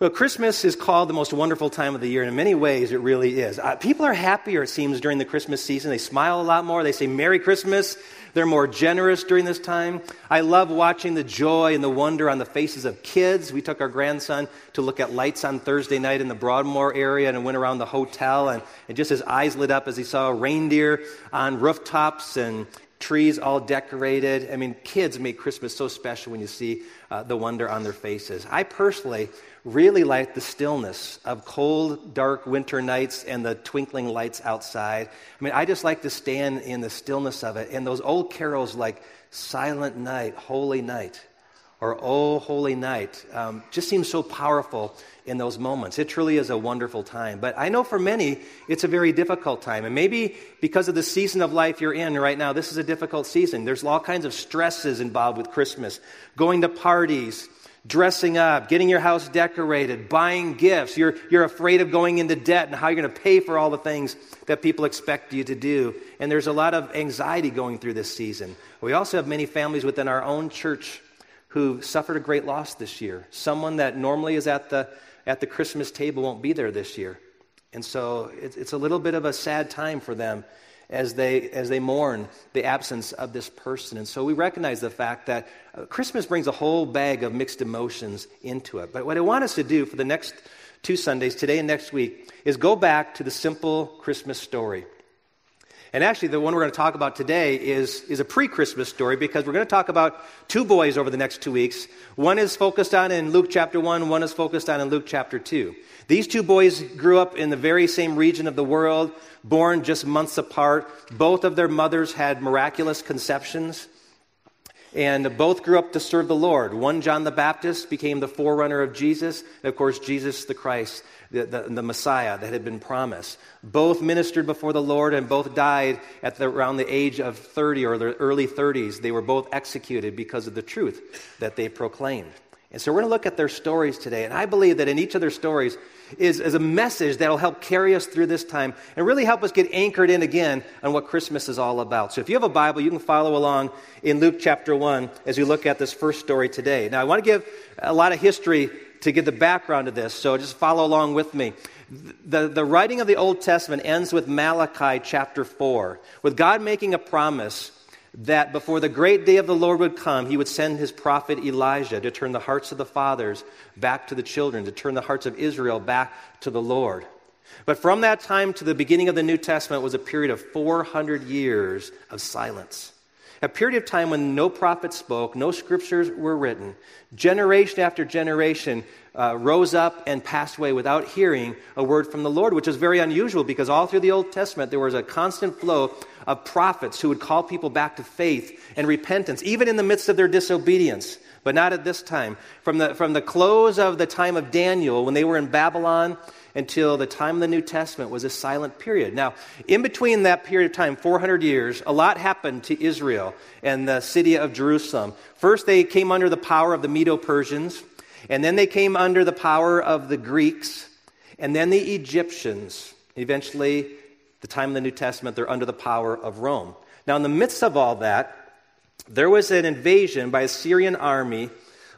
[0.00, 2.92] Well, Christmas is called the most wonderful time of the year, and in many ways
[2.92, 3.58] it really is.
[3.58, 5.90] Uh, people are happier, it seems, during the Christmas season.
[5.90, 6.84] They smile a lot more.
[6.84, 7.96] They say Merry Christmas.
[8.32, 10.00] They're more generous during this time.
[10.30, 13.52] I love watching the joy and the wonder on the faces of kids.
[13.52, 17.28] We took our grandson to look at lights on Thursday night in the Broadmoor area
[17.28, 20.28] and went around the hotel, and, and just his eyes lit up as he saw
[20.28, 21.02] reindeer
[21.32, 22.68] on rooftops and
[22.98, 24.50] trees all decorated.
[24.52, 27.92] I mean, kids make Christmas so special when you see uh, the wonder on their
[27.92, 28.46] faces.
[28.50, 29.28] I personally
[29.64, 35.08] really like the stillness of cold, dark winter nights and the twinkling lights outside.
[35.08, 37.68] I mean, I just like to stand in the stillness of it.
[37.70, 41.20] And those old carols like Silent Night, Holy Night,
[41.80, 44.96] or Oh Holy Night um, just seems so powerful
[45.26, 45.98] in those moments.
[45.98, 47.38] It truly is a wonderful time.
[47.38, 49.84] But I know for many, it's a very difficult time.
[49.84, 52.84] And maybe because of the season of life you're in right now, this is a
[52.84, 53.64] difficult season.
[53.64, 56.00] There's all kinds of stresses involved with Christmas
[56.36, 57.48] going to parties
[57.86, 60.96] dressing up, getting your house decorated, buying gifts.
[60.96, 63.70] You're, you're afraid of going into debt and how you're going to pay for all
[63.70, 65.94] the things that people expect you to do.
[66.20, 68.56] And there's a lot of anxiety going through this season.
[68.80, 71.00] We also have many families within our own church
[71.48, 73.26] who suffered a great loss this year.
[73.30, 74.88] Someone that normally is at the,
[75.26, 77.18] at the Christmas table won't be there this year.
[77.72, 80.44] And so it's, it's a little bit of a sad time for them
[80.90, 83.98] as they, as they mourn the absence of this person.
[83.98, 87.60] And so we recognize the fact that uh, Christmas brings a whole bag of mixed
[87.60, 88.92] emotions into it.
[88.92, 90.34] But what I want us to do for the next
[90.82, 94.86] two Sundays, today and next week, is go back to the simple Christmas story.
[95.92, 98.88] And actually, the one we're going to talk about today is, is a pre Christmas
[98.88, 101.86] story because we're going to talk about two boys over the next two weeks.
[102.16, 105.38] One is focused on in Luke chapter 1, one is focused on in Luke chapter
[105.38, 105.74] 2.
[106.06, 109.12] These two boys grew up in the very same region of the world,
[109.44, 110.90] born just months apart.
[111.10, 113.88] Both of their mothers had miraculous conceptions.
[114.94, 116.72] And both grew up to serve the Lord.
[116.72, 119.42] One, John the Baptist, became the forerunner of Jesus.
[119.62, 123.38] And of course, Jesus the Christ, the, the, the, Messiah that had been promised.
[123.62, 127.84] Both ministered before the Lord and both died at the, around the age of 30
[127.84, 129.00] or the early 30s.
[129.00, 132.32] They were both executed because of the truth that they proclaimed.
[132.70, 134.26] And so we're going to look at their stories today.
[134.26, 135.78] And I believe that in each of their stories
[136.18, 139.42] is, is a message that will help carry us through this time and really help
[139.42, 142.12] us get anchored in again on what Christmas is all about.
[142.12, 143.70] So if you have a Bible, you can follow along
[144.02, 146.90] in Luke chapter 1 as we look at this first story today.
[146.90, 147.46] Now, I want to give
[147.78, 148.68] a lot of history
[149.02, 151.52] to get the background to this, so just follow along with me.
[152.24, 156.94] The, the writing of the Old Testament ends with Malachi chapter 4, with God making
[156.94, 157.72] a promise
[158.14, 161.38] that before the great day of the Lord would come, he would send his prophet
[161.38, 163.44] Elijah to turn the hearts of the fathers
[163.76, 167.06] back to the children, to turn the hearts of Israel back to the Lord.
[167.64, 170.40] But from that time to the beginning of the New Testament was a period of
[170.40, 172.92] 400 years of silence.
[173.40, 176.74] A period of time when no prophet spoke, no scriptures were written.
[177.14, 178.82] Generation after generation
[179.14, 182.74] uh, rose up and passed away without hearing a word from the Lord, which is
[182.74, 185.94] very unusual because all through the Old Testament there was a constant flow
[186.26, 190.08] of prophets who would call people back to faith and repentance, even in the midst
[190.08, 191.18] of their disobedience.
[191.44, 192.36] But not at this time.
[192.62, 196.18] From the, from the close of the time of Daniel, when they were in Babylon,
[196.54, 199.14] until the time of the New Testament was a silent period.
[199.14, 199.34] Now,
[199.66, 204.00] in between that period of time, 400 years, a lot happened to Israel and the
[204.00, 205.14] city of Jerusalem.
[205.36, 207.82] First, they came under the power of the Medo Persians,
[208.28, 210.88] and then they came under the power of the Greeks,
[211.38, 212.92] and then the Egyptians.
[213.16, 213.86] Eventually,
[214.40, 216.74] the time of the New Testament, they're under the power of Rome.
[217.06, 218.34] Now, in the midst of all that,
[219.08, 221.50] there was an invasion by a Syrian army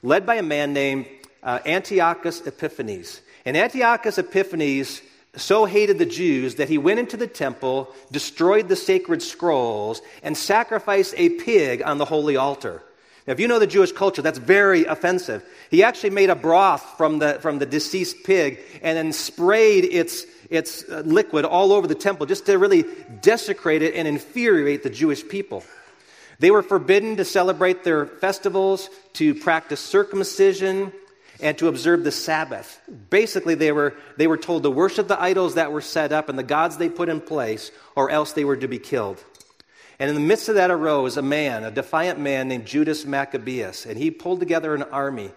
[0.02, 1.06] led by a man named
[1.42, 3.20] uh, Antiochus Epiphanes.
[3.44, 5.02] And Antiochus Epiphanes
[5.36, 10.36] so hated the Jews that he went into the temple, destroyed the sacred scrolls, and
[10.36, 12.82] sacrificed a pig on the holy altar.
[13.26, 15.44] Now, if you know the Jewish culture, that's very offensive.
[15.70, 20.26] He actually made a broth from the, from the deceased pig and then sprayed its
[20.50, 22.84] its uh, liquid all over the temple just to really
[23.22, 25.62] desecrate it and infuriate the Jewish people.
[26.40, 30.92] They were forbidden to celebrate their festivals, to practice circumcision,
[31.42, 32.80] and to observe the Sabbath.
[33.10, 36.38] Basically, they were, they were told to worship the idols that were set up and
[36.38, 39.22] the gods they put in place, or else they were to be killed.
[39.98, 43.84] And in the midst of that arose a man, a defiant man named Judas Maccabeus,
[43.84, 45.30] and he pulled together an army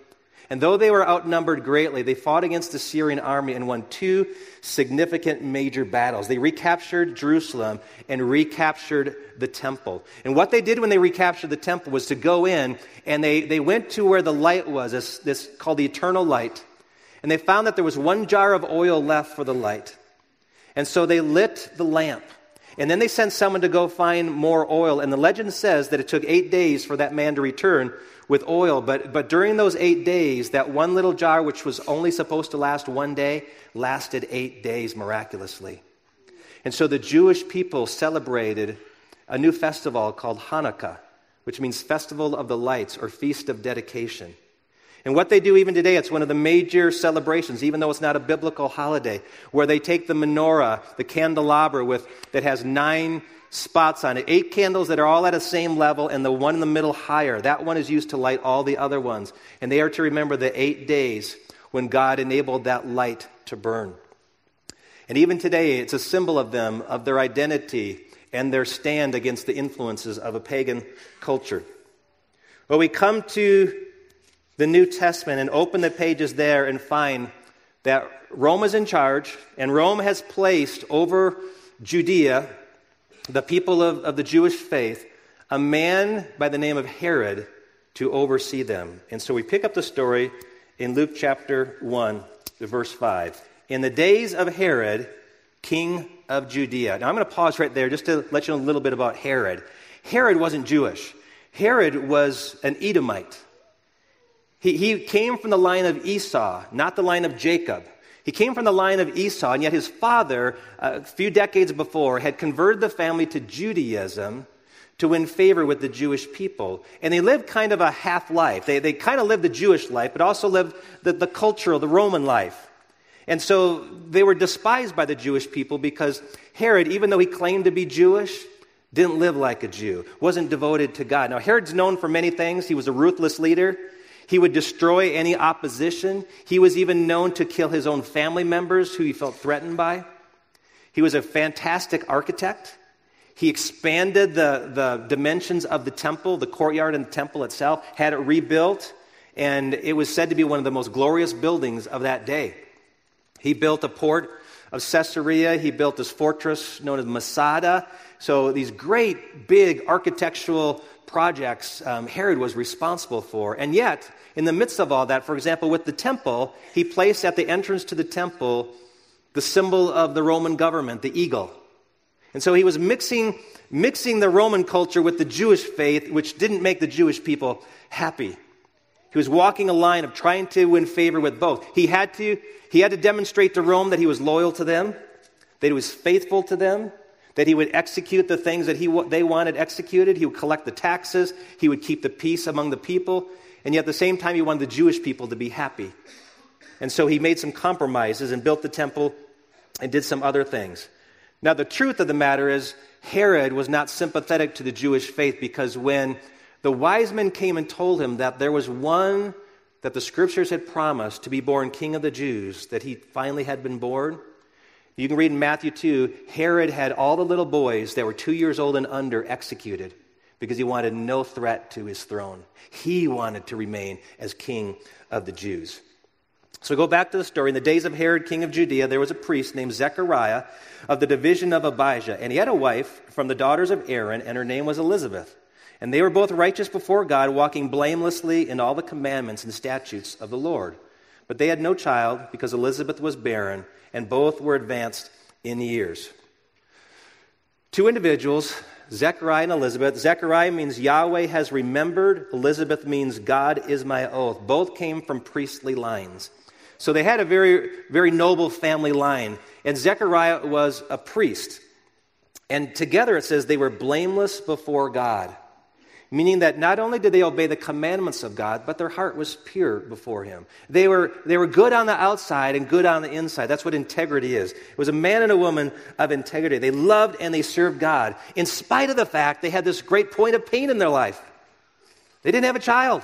[0.49, 4.27] and though they were outnumbered greatly, they fought against the Syrian army and won two
[4.61, 6.27] significant major battles.
[6.27, 7.79] They recaptured Jerusalem
[8.09, 10.03] and recaptured the temple.
[10.25, 13.41] And what they did when they recaptured the temple was to go in and they,
[13.41, 16.63] they went to where the light was, this, this called the eternal light.
[17.21, 19.97] And they found that there was one jar of oil left for the light.
[20.75, 22.23] And so they lit the lamp.
[22.77, 24.99] And then they sent someone to go find more oil.
[24.99, 27.93] And the legend says that it took eight days for that man to return
[28.27, 28.81] with oil.
[28.81, 32.57] But, but during those eight days, that one little jar, which was only supposed to
[32.57, 35.81] last one day, lasted eight days miraculously.
[36.65, 38.77] And so the Jewish people celebrated
[39.27, 40.97] a new festival called Hanukkah,
[41.43, 44.35] which means Festival of the Lights or Feast of Dedication.
[45.05, 47.99] And what they do even today, it's one of the major celebrations, even though it's
[47.99, 49.21] not a biblical holiday,
[49.51, 54.51] where they take the menorah, the candelabra with, that has nine spots on it, eight
[54.51, 57.39] candles that are all at the same level, and the one in the middle higher.
[57.39, 59.33] That one is used to light all the other ones.
[59.61, 61.35] And they are to remember the eight days
[61.71, 63.93] when God enabled that light to burn.
[65.09, 67.99] And even today, it's a symbol of them, of their identity,
[68.31, 70.83] and their stand against the influences of a pagan
[71.19, 71.61] culture.
[72.69, 73.82] Well, we come to
[74.57, 77.31] the New Testament and open the pages there and find
[77.83, 81.37] that Rome is in charge, and Rome has placed over
[81.81, 82.47] Judea,
[83.29, 85.05] the people of, of the Jewish faith,
[85.49, 87.47] a man by the name of Herod
[87.95, 89.01] to oversee them.
[89.11, 90.31] And so we pick up the story
[90.79, 92.23] in Luke chapter 1,
[92.59, 93.39] verse 5.
[93.69, 95.09] In the days of Herod,
[95.61, 96.99] king of Judea.
[96.99, 98.93] Now I'm going to pause right there just to let you know a little bit
[98.93, 99.63] about Herod.
[100.03, 101.13] Herod wasn't Jewish,
[101.51, 103.39] Herod was an Edomite.
[104.63, 107.83] He, he came from the line of Esau, not the line of Jacob.
[108.23, 112.19] He came from the line of Esau, and yet his father, a few decades before,
[112.19, 114.47] had converted the family to Judaism
[114.99, 116.85] to win favor with the Jewish people.
[117.01, 118.65] And they lived kind of a half life.
[118.65, 121.89] They, they kind of lived the Jewish life, but also lived the, the cultural, the
[121.89, 122.69] Roman life.
[123.27, 126.21] And so they were despised by the Jewish people because
[126.53, 128.45] Herod, even though he claimed to be Jewish,
[128.93, 131.31] didn't live like a Jew, wasn't devoted to God.
[131.31, 132.65] Now, Herod's known for many things.
[132.65, 133.77] He was a ruthless leader.
[134.27, 136.25] He would destroy any opposition.
[136.45, 140.05] He was even known to kill his own family members who he felt threatened by.
[140.91, 142.77] He was a fantastic architect.
[143.35, 148.13] He expanded the, the dimensions of the temple, the courtyard and the temple itself, had
[148.13, 148.93] it rebuilt,
[149.35, 152.55] and it was said to be one of the most glorious buildings of that day.
[153.39, 154.29] He built a port
[154.71, 155.57] of Caesarea.
[155.57, 157.87] He built this fortress known as Masada.
[158.23, 163.53] So, these great, big architectural projects um, Herod was responsible for.
[163.53, 167.25] And yet, in the midst of all that, for example, with the temple, he placed
[167.25, 168.69] at the entrance to the temple
[169.33, 171.51] the symbol of the Roman government, the eagle.
[172.33, 173.37] And so he was mixing,
[173.69, 178.37] mixing the Roman culture with the Jewish faith, which didn't make the Jewish people happy.
[179.11, 181.65] He was walking a line of trying to win favor with both.
[181.75, 182.37] He had to,
[182.71, 184.95] he had to demonstrate to Rome that he was loyal to them,
[185.59, 186.93] that he was faithful to them,
[187.35, 190.17] that he would execute the things that he, they wanted executed.
[190.17, 191.33] He would collect the taxes.
[191.59, 193.27] He would keep the peace among the people.
[193.65, 195.91] And yet at the same time, he wanted the Jewish people to be happy.
[196.79, 199.15] And so he made some compromises and built the temple
[199.79, 200.87] and did some other things.
[201.41, 205.37] Now, the truth of the matter is, Herod was not sympathetic to the Jewish faith
[205.41, 206.17] because when
[206.61, 209.33] the wise men came and told him that there was one
[209.81, 213.43] that the scriptures had promised to be born king of the Jews, that he finally
[213.43, 214.19] had been born,
[214.95, 218.33] you can read in Matthew 2 Herod had all the little boys that were two
[218.33, 219.93] years old and under executed
[220.39, 222.43] because he wanted no threat to his throne.
[222.69, 224.75] He wanted to remain as king
[225.09, 225.79] of the Jews.
[226.61, 227.49] So go back to the story.
[227.49, 230.43] In the days of Herod, king of Judea, there was a priest named Zechariah
[230.87, 234.21] of the division of Abijah, and he had a wife from the daughters of Aaron,
[234.21, 235.35] and her name was Elizabeth.
[235.81, 240.15] And they were both righteous before God, walking blamelessly in all the commandments and statutes
[240.15, 240.77] of the Lord.
[241.27, 245.09] But they had no child because Elizabeth was barren and both were advanced
[245.43, 246.09] in years.
[247.71, 248.55] Two individuals,
[248.91, 249.97] Zechariah and Elizabeth.
[249.97, 254.41] Zechariah means Yahweh has remembered, Elizabeth means God is my oath.
[254.41, 256.29] Both came from priestly lines.
[256.77, 259.39] So they had a very, very noble family line.
[259.63, 261.61] And Zechariah was a priest.
[262.49, 265.35] And together it says they were blameless before God
[266.13, 269.35] meaning that not only did they obey the commandments of God, but their heart was
[269.35, 270.45] pure before Him.
[270.69, 273.47] They were, they were good on the outside and good on the inside.
[273.47, 274.51] That's what integrity is.
[274.51, 276.59] It was a man and a woman of integrity.
[276.59, 280.11] They loved and they served God, in spite of the fact they had this great
[280.11, 281.19] point of pain in their life.
[282.21, 283.01] They didn't have a child.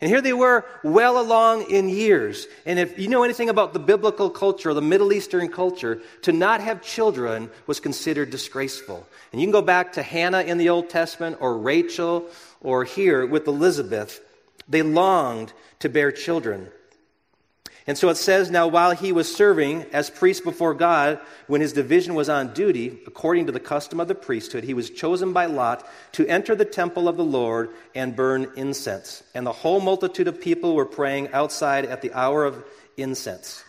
[0.00, 2.46] And here they were, well along in years.
[2.66, 6.60] And if you know anything about the biblical culture, the Middle Eastern culture, to not
[6.60, 9.06] have children was considered disgraceful.
[9.32, 12.26] And you can go back to Hannah in the Old Testament, or Rachel,
[12.60, 14.20] or here with Elizabeth.
[14.68, 16.68] They longed to bear children.
[17.88, 21.72] And so it says, now while he was serving as priest before God, when his
[21.72, 25.46] division was on duty, according to the custom of the priesthood, he was chosen by
[25.46, 29.22] Lot to enter the temple of the Lord and burn incense.
[29.34, 32.64] And the whole multitude of people were praying outside at the hour of
[32.96, 33.62] incense.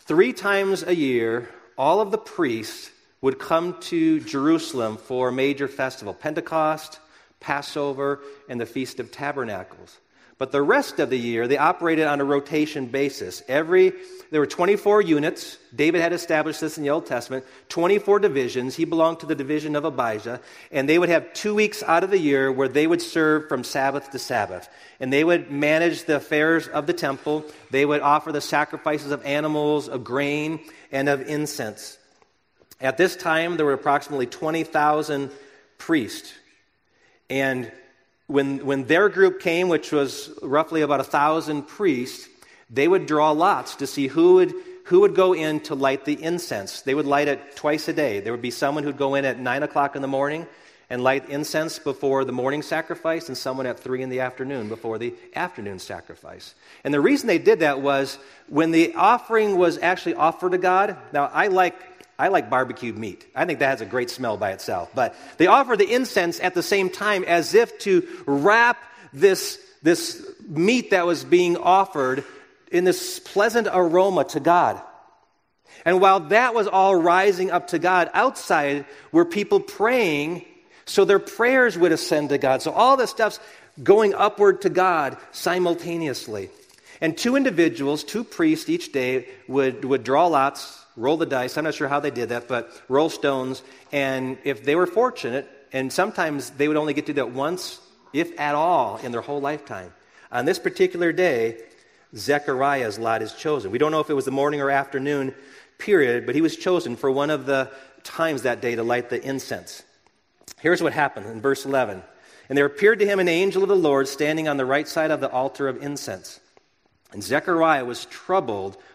[0.00, 2.90] Three times a year, all of the priests
[3.20, 6.98] would come to Jerusalem for a major festival Pentecost,
[7.40, 9.98] Passover, and the Feast of Tabernacles.
[10.38, 13.42] But the rest of the year, they operated on a rotation basis.
[13.48, 13.92] Every
[14.32, 15.58] there were 24 units.
[15.76, 17.44] David had established this in the Old Testament.
[17.68, 18.74] 24 divisions.
[18.74, 22.10] He belonged to the division of Abijah, and they would have two weeks out of
[22.10, 24.70] the year where they would serve from Sabbath to Sabbath,
[25.00, 27.44] and they would manage the affairs of the temple.
[27.70, 30.60] They would offer the sacrifices of animals, of grain,
[30.90, 31.98] and of incense.
[32.80, 35.30] At this time, there were approximately 20,000
[35.76, 36.32] priests,
[37.28, 37.70] and
[38.32, 42.28] when, when their group came, which was roughly about a thousand priests,
[42.70, 46.20] they would draw lots to see who would, who would go in to light the
[46.22, 46.80] incense.
[46.80, 48.20] They would light it twice a day.
[48.20, 50.46] There would be someone who'd go in at 9 o'clock in the morning
[50.88, 54.98] and light incense before the morning sacrifice, and someone at 3 in the afternoon before
[54.98, 56.54] the afternoon sacrifice.
[56.84, 60.98] And the reason they did that was when the offering was actually offered to God.
[61.12, 61.91] Now, I like
[62.22, 63.26] I like barbecued meat.
[63.34, 64.92] I think that has a great smell by itself.
[64.94, 68.80] But they offer the incense at the same time as if to wrap
[69.12, 72.22] this, this meat that was being offered
[72.70, 74.80] in this pleasant aroma to God.
[75.84, 80.44] And while that was all rising up to God, outside were people praying
[80.84, 82.62] so their prayers would ascend to God.
[82.62, 83.40] So all this stuff's
[83.82, 86.50] going upward to God simultaneously.
[87.00, 91.56] And two individuals, two priests each day, would, would draw lots roll the dice.
[91.56, 93.62] I'm not sure how they did that, but roll stones.
[93.92, 97.80] And if they were fortunate, and sometimes they would only get to do that once,
[98.12, 99.92] if at all, in their whole lifetime.
[100.30, 101.62] On this particular day,
[102.14, 103.70] Zechariah's lot is chosen.
[103.70, 105.34] We don't know if it was the morning or afternoon
[105.78, 107.70] period, but he was chosen for one of the
[108.04, 109.82] times that day to light the incense.
[110.60, 112.02] Here's what happened in verse 11.
[112.48, 115.10] And there appeared to him an angel of the Lord standing on the right side
[115.10, 116.40] of the altar of incense.
[117.12, 118.76] And Zechariah was troubled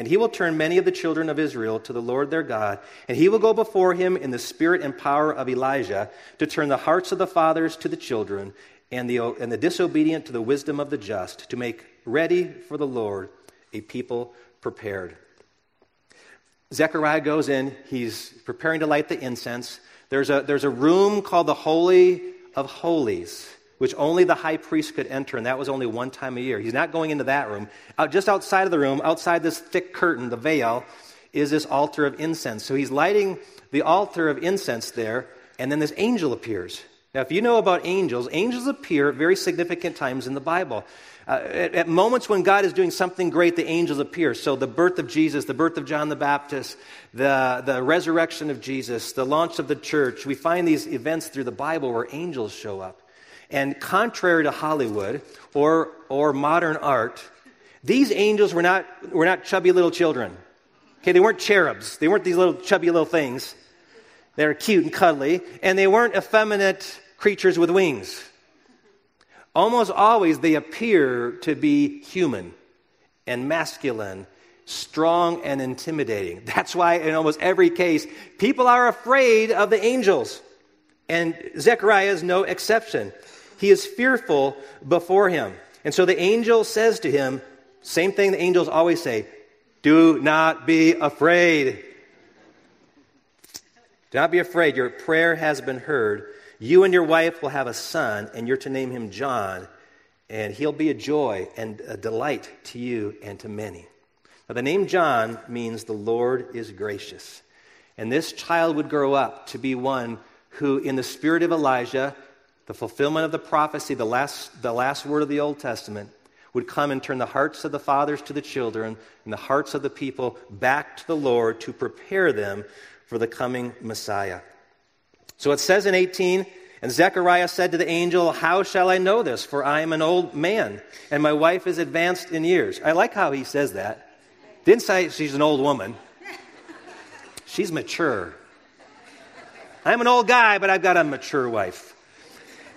[0.00, 2.78] And he will turn many of the children of Israel to the Lord their God,
[3.06, 6.70] and he will go before him in the spirit and power of Elijah to turn
[6.70, 8.54] the hearts of the fathers to the children,
[8.90, 12.78] and the, and the disobedient to the wisdom of the just, to make ready for
[12.78, 13.28] the Lord
[13.74, 15.18] a people prepared.
[16.72, 19.80] Zechariah goes in, he's preparing to light the incense.
[20.08, 22.22] There's a, there's a room called the Holy
[22.56, 26.36] of Holies which only the high priest could enter, and that was only one time
[26.36, 26.60] a year.
[26.60, 27.66] He's not going into that room.
[27.98, 30.84] Out, just outside of the room, outside this thick curtain, the veil,
[31.32, 32.62] is this altar of incense.
[32.62, 33.38] So he's lighting
[33.70, 36.82] the altar of incense there, and then this angel appears.
[37.14, 40.84] Now, if you know about angels, angels appear at very significant times in the Bible.
[41.26, 44.34] Uh, at, at, moments when God is doing something great, the angels appear.
[44.34, 46.76] So, the birth of Jesus, the birth of John the Baptist,
[47.14, 51.44] the, the resurrection of Jesus, the launch of the church, we find these events through
[51.44, 53.00] the Bible where angels show up.
[53.50, 55.22] And contrary to Hollywood
[55.54, 57.22] or, or modern art,
[57.82, 60.36] these angels were not, were not chubby little children.
[61.02, 61.98] Okay, they weren't cherubs.
[61.98, 63.54] They weren't these little chubby little things.
[64.36, 68.22] They were cute and cuddly, and they weren't effeminate creatures with wings.
[69.54, 72.54] Almost always they appear to be human
[73.26, 74.26] and masculine,
[74.66, 76.42] strong and intimidating.
[76.44, 78.06] That's why in almost every case,
[78.38, 80.40] people are afraid of the angels.
[81.08, 83.12] And Zechariah is no exception.
[83.60, 85.52] He is fearful before him.
[85.84, 87.42] And so the angel says to him,
[87.82, 89.26] same thing the angels always say
[89.82, 91.84] do not be afraid.
[94.10, 94.76] Do not be afraid.
[94.76, 96.32] Your prayer has been heard.
[96.58, 99.68] You and your wife will have a son, and you're to name him John,
[100.28, 103.86] and he'll be a joy and a delight to you and to many.
[104.48, 107.40] Now, the name John means the Lord is gracious.
[107.96, 110.18] And this child would grow up to be one
[110.50, 112.14] who, in the spirit of Elijah,
[112.70, 116.08] the fulfillment of the prophecy, the last, the last word of the Old Testament,
[116.52, 119.74] would come and turn the hearts of the fathers to the children and the hearts
[119.74, 122.64] of the people back to the Lord to prepare them
[123.06, 124.38] for the coming Messiah.
[125.36, 126.46] So it says in 18,
[126.80, 129.44] and Zechariah said to the angel, How shall I know this?
[129.44, 132.80] For I am an old man, and my wife is advanced in years.
[132.84, 134.16] I like how he says that.
[134.64, 135.96] Didn't say she's an old woman,
[137.46, 138.32] she's mature.
[139.84, 141.96] I'm an old guy, but I've got a mature wife.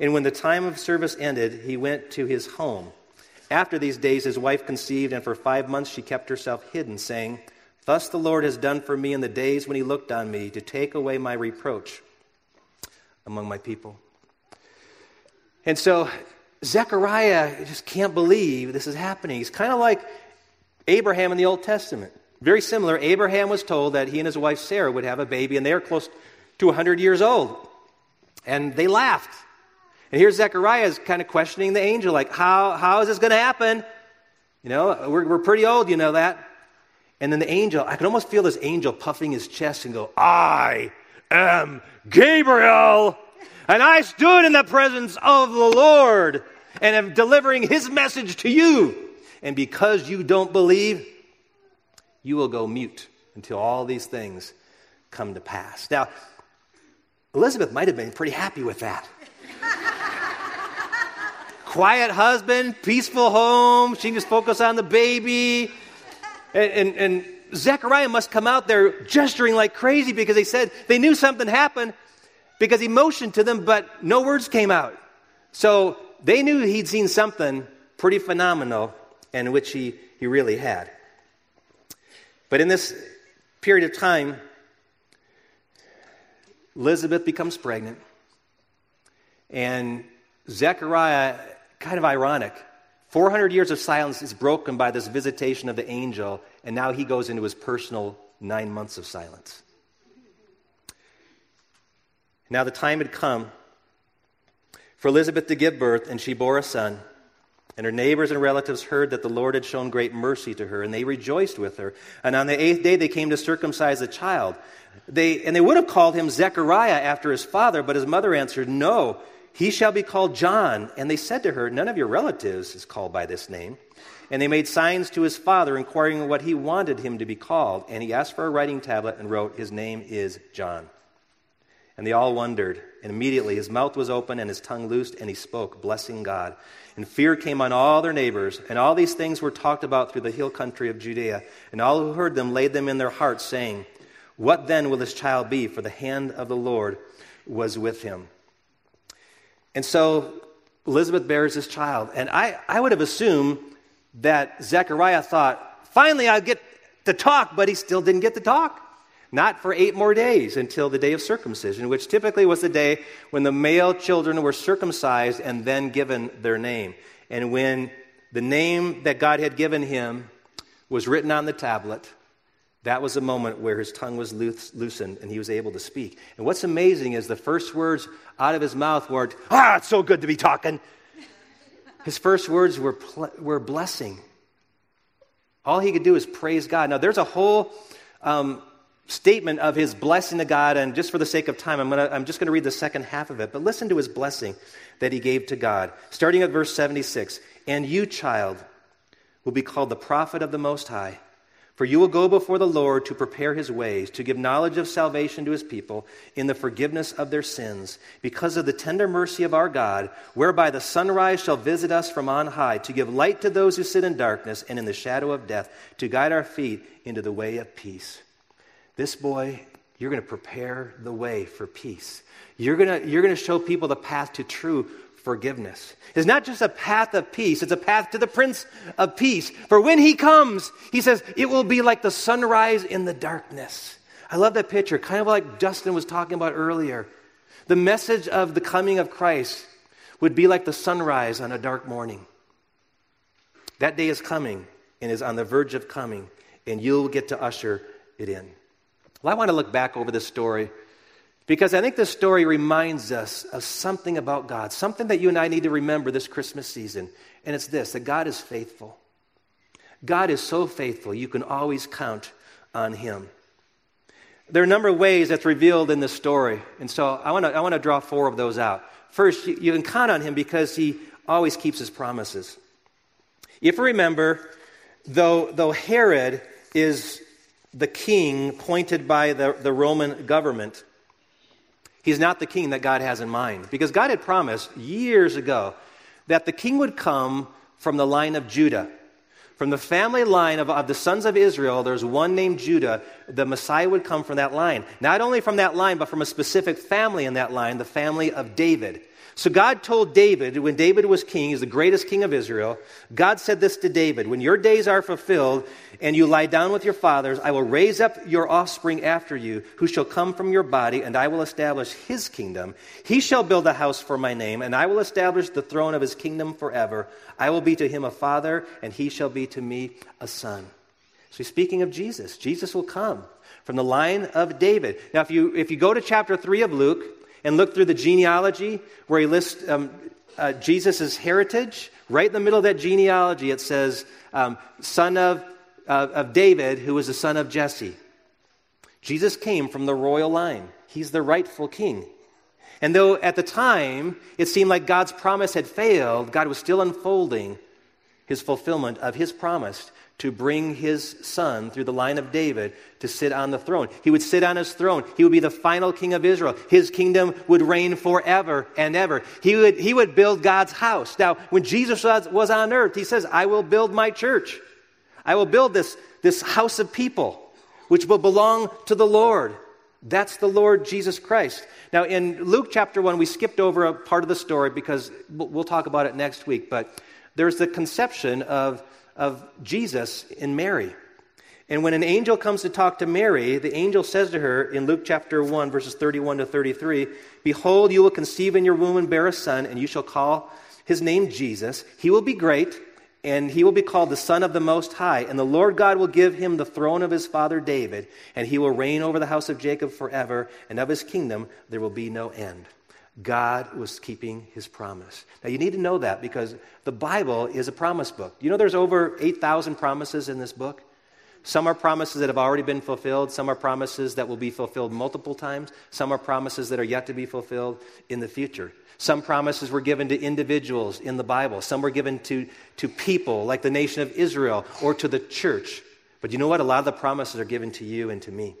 [0.00, 2.92] And when the time of service ended, he went to his home.
[3.50, 7.40] After these days, his wife conceived, and for five months she kept herself hidden, saying,
[7.84, 10.50] Thus the Lord has done for me in the days when he looked on me
[10.50, 12.02] to take away my reproach
[13.26, 13.96] among my people.
[15.66, 16.08] And so
[16.64, 19.38] Zechariah just can't believe this is happening.
[19.38, 20.00] He's kind of like
[20.88, 22.12] Abraham in the Old Testament.
[22.40, 22.98] Very similar.
[22.98, 25.72] Abraham was told that he and his wife Sarah would have a baby, and they
[25.72, 26.08] are close
[26.58, 27.56] to 100 years old.
[28.46, 29.34] And they laughed.
[30.14, 33.32] And here's Zechariah is kind of questioning the angel, like, how, how is this going
[33.32, 33.82] to happen?
[34.62, 36.38] You know, we're, we're pretty old, you know that.
[37.18, 40.12] And then the angel, I can almost feel this angel puffing his chest and go,
[40.16, 40.92] I
[41.32, 43.18] am Gabriel,
[43.66, 46.44] and I stood in the presence of the Lord
[46.80, 48.94] and am delivering his message to you.
[49.42, 51.04] And because you don't believe,
[52.22, 54.52] you will go mute until all these things
[55.10, 55.90] come to pass.
[55.90, 56.08] Now,
[57.34, 59.08] Elizabeth might have been pretty happy with that.
[61.74, 65.72] Quiet husband, peaceful home, she just focus on the baby.
[66.54, 70.98] And, and, and Zechariah must come out there gesturing like crazy because they said they
[71.00, 71.92] knew something happened
[72.60, 74.96] because he motioned to them, but no words came out.
[75.50, 77.66] So they knew he'd seen something
[77.96, 78.94] pretty phenomenal
[79.32, 80.92] and which he, he really had.
[82.50, 82.94] But in this
[83.62, 84.36] period of time,
[86.76, 87.98] Elizabeth becomes pregnant.
[89.50, 90.04] And
[90.48, 91.34] Zechariah,
[91.84, 92.54] kind of ironic,
[93.08, 97.04] 400 years of silence is broken by this visitation of the angel, and now he
[97.04, 99.62] goes into his personal nine months of silence.
[102.48, 103.52] Now the time had come
[104.96, 107.00] for Elizabeth to give birth, and she bore a son.
[107.76, 110.82] And her neighbors and relatives heard that the Lord had shown great mercy to her,
[110.82, 111.92] and they rejoiced with her.
[112.22, 114.54] And on the eighth day they came to circumcise the child.
[115.06, 118.68] They, and they would have called him Zechariah after his father, but his mother answered,
[118.68, 119.20] No,
[119.54, 120.90] he shall be called John.
[120.96, 123.78] And they said to her, None of your relatives is called by this name.
[124.30, 127.84] And they made signs to his father, inquiring what he wanted him to be called.
[127.88, 130.90] And he asked for a writing tablet and wrote, His name is John.
[131.96, 132.82] And they all wondered.
[133.04, 136.56] And immediately his mouth was open and his tongue loosed, and he spoke, blessing God.
[136.96, 138.60] And fear came on all their neighbors.
[138.68, 141.44] And all these things were talked about through the hill country of Judea.
[141.70, 143.86] And all who heard them laid them in their hearts, saying,
[144.36, 145.68] What then will this child be?
[145.68, 146.98] For the hand of the Lord
[147.46, 148.26] was with him.
[149.74, 150.32] And so
[150.86, 152.10] Elizabeth bears this child.
[152.14, 153.58] And I, I would have assumed
[154.20, 156.62] that Zechariah thought, finally I'll get
[157.06, 158.80] to talk, but he still didn't get to talk.
[159.32, 163.02] Not for eight more days until the day of circumcision, which typically was the day
[163.30, 166.94] when the male children were circumcised and then given their name.
[167.30, 167.90] And when
[168.32, 170.30] the name that God had given him
[170.88, 172.08] was written on the tablet,
[172.84, 176.18] that was a moment where his tongue was loosened and he was able to speak.
[176.36, 178.06] And what's amazing is the first words
[178.38, 180.78] out of his mouth weren't, ah, it's so good to be talking.
[182.04, 182.98] His first words were,
[183.38, 184.20] were blessing.
[185.64, 186.90] All he could do is praise God.
[186.90, 187.72] Now, there's a whole
[188.20, 188.60] um,
[189.06, 192.10] statement of his blessing to God, and just for the sake of time, I'm, gonna,
[192.12, 193.50] I'm just going to read the second half of it.
[193.50, 194.54] But listen to his blessing
[194.98, 197.40] that he gave to God, starting at verse 76.
[197.66, 198.62] And you, child,
[199.46, 201.18] will be called the prophet of the Most High.
[201.74, 204.86] For you will go before the Lord to prepare his ways, to give knowledge of
[204.86, 206.06] salvation to his people
[206.36, 210.70] in the forgiveness of their sins, because of the tender mercy of our God, whereby
[210.70, 214.04] the sunrise shall visit us from on high, to give light to those who sit
[214.04, 217.56] in darkness and in the shadow of death, to guide our feet into the way
[217.56, 218.22] of peace.
[218.94, 219.60] This boy,
[219.98, 222.22] you're going to prepare the way for peace.
[222.56, 224.88] You're going to, you're going to show people the path to true
[225.24, 225.96] forgiveness.
[226.14, 228.66] It's not just a path of peace, it's a path to the Prince
[228.98, 229.50] of Peace.
[229.68, 233.98] For when he comes, he says, it will be like the sunrise in the darkness.
[234.30, 237.06] I love that picture, kind of like Justin was talking about earlier.
[237.66, 239.66] The message of the coming of Christ
[240.20, 242.26] would be like the sunrise on a dark morning.
[243.78, 244.66] That day is coming
[245.00, 246.28] and is on the verge of coming,
[246.66, 247.82] and you'll get to usher
[248.18, 248.48] it in.
[249.22, 250.70] Well, I want to look back over this story
[251.46, 255.38] because I think this story reminds us of something about God, something that you and
[255.38, 257.10] I need to remember this Christmas season.
[257.44, 258.98] And it's this that God is faithful.
[260.04, 262.32] God is so faithful, you can always count
[262.74, 263.28] on Him.
[264.50, 266.60] There are a number of ways that's revealed in this story.
[266.78, 268.84] And so I want to I wanna draw four of those out.
[269.10, 272.58] First, you, you can count on Him because He always keeps His promises.
[273.60, 274.40] If you remember,
[275.06, 276.42] though, though Herod
[276.74, 277.22] is
[277.72, 280.84] the king appointed by the, the Roman government.
[282.04, 283.70] He's not the king that God has in mind.
[283.70, 285.74] Because God had promised years ago
[286.26, 288.90] that the king would come from the line of Judah.
[289.56, 293.00] From the family line of, of, the sons of Israel, there's one named Judah.
[293.26, 294.84] The Messiah would come from that line.
[295.00, 298.32] Not only from that line, but from a specific family in that line, the family
[298.32, 299.00] of David.
[299.36, 302.78] So God told David, when David was king, he's the greatest king of Israel,
[303.12, 305.66] God said this to David When your days are fulfilled
[306.00, 309.64] and you lie down with your fathers, I will raise up your offspring after you,
[309.76, 312.76] who shall come from your body, and I will establish his kingdom.
[313.04, 316.00] He shall build a house for my name, and I will establish the throne of
[316.00, 317.08] his kingdom forever.
[317.36, 320.66] I will be to him a father, and he shall be to me a son.
[321.30, 322.38] So speaking of Jesus.
[322.38, 323.24] Jesus will come
[323.64, 324.98] from the line of David.
[325.12, 327.04] Now, if you, if you go to chapter 3 of Luke,
[327.44, 329.90] and look through the genealogy where he lists um,
[330.38, 335.44] uh, Jesus' heritage, right in the middle of that genealogy, it says, um, son of,
[335.86, 337.96] uh, of David, who was the son of Jesse.
[339.00, 342.06] Jesus came from the royal line, he's the rightful king.
[342.80, 346.80] And though at the time it seemed like God's promise had failed, God was still
[346.80, 347.58] unfolding
[348.26, 353.08] his fulfillment of his promise to bring his son through the line of David to
[353.08, 353.88] sit on the throne.
[354.02, 355.04] He would sit on his throne.
[355.16, 356.56] He would be the final king of Israel.
[356.70, 359.22] His kingdom would reign forever and ever.
[359.42, 361.18] He would, he would build God's house.
[361.18, 364.58] Now, when Jesus was, on earth, he says, I will build my church.
[365.24, 367.40] I will build this, this house of people,
[367.88, 369.56] which will belong to the Lord.
[370.02, 371.66] That's the Lord Jesus Christ.
[371.92, 375.64] Now, in Luke chapter 1, we skipped over a part of the story because we'll
[375.64, 377.00] talk about it next week, but
[377.36, 378.82] there's the conception of
[379.16, 380.94] of Jesus in Mary.
[381.68, 384.86] And when an angel comes to talk to Mary, the angel says to her in
[384.86, 387.08] Luke chapter 1, verses 31 to 33
[387.42, 390.52] Behold, you will conceive in your womb and bear a son, and you shall call
[390.84, 391.84] his name Jesus.
[391.98, 392.78] He will be great,
[393.22, 395.20] and he will be called the Son of the Most High.
[395.20, 398.58] And the Lord God will give him the throne of his father David, and he
[398.58, 402.10] will reign over the house of Jacob forever, and of his kingdom there will be
[402.10, 402.66] no end.
[403.22, 405.24] God was keeping his promise.
[405.42, 408.34] Now, you need to know that because the Bible is a promise book.
[408.40, 410.82] You know, there's over 8,000 promises in this book.
[411.44, 413.30] Some are promises that have already been fulfilled.
[413.30, 415.70] Some are promises that will be fulfilled multiple times.
[415.90, 418.72] Some are promises that are yet to be fulfilled in the future.
[418.98, 421.60] Some promises were given to individuals in the Bible.
[421.60, 422.48] Some were given to,
[422.78, 425.82] to people like the nation of Israel or to the church.
[426.20, 426.60] But you know what?
[426.60, 428.56] A lot of the promises are given to you and to me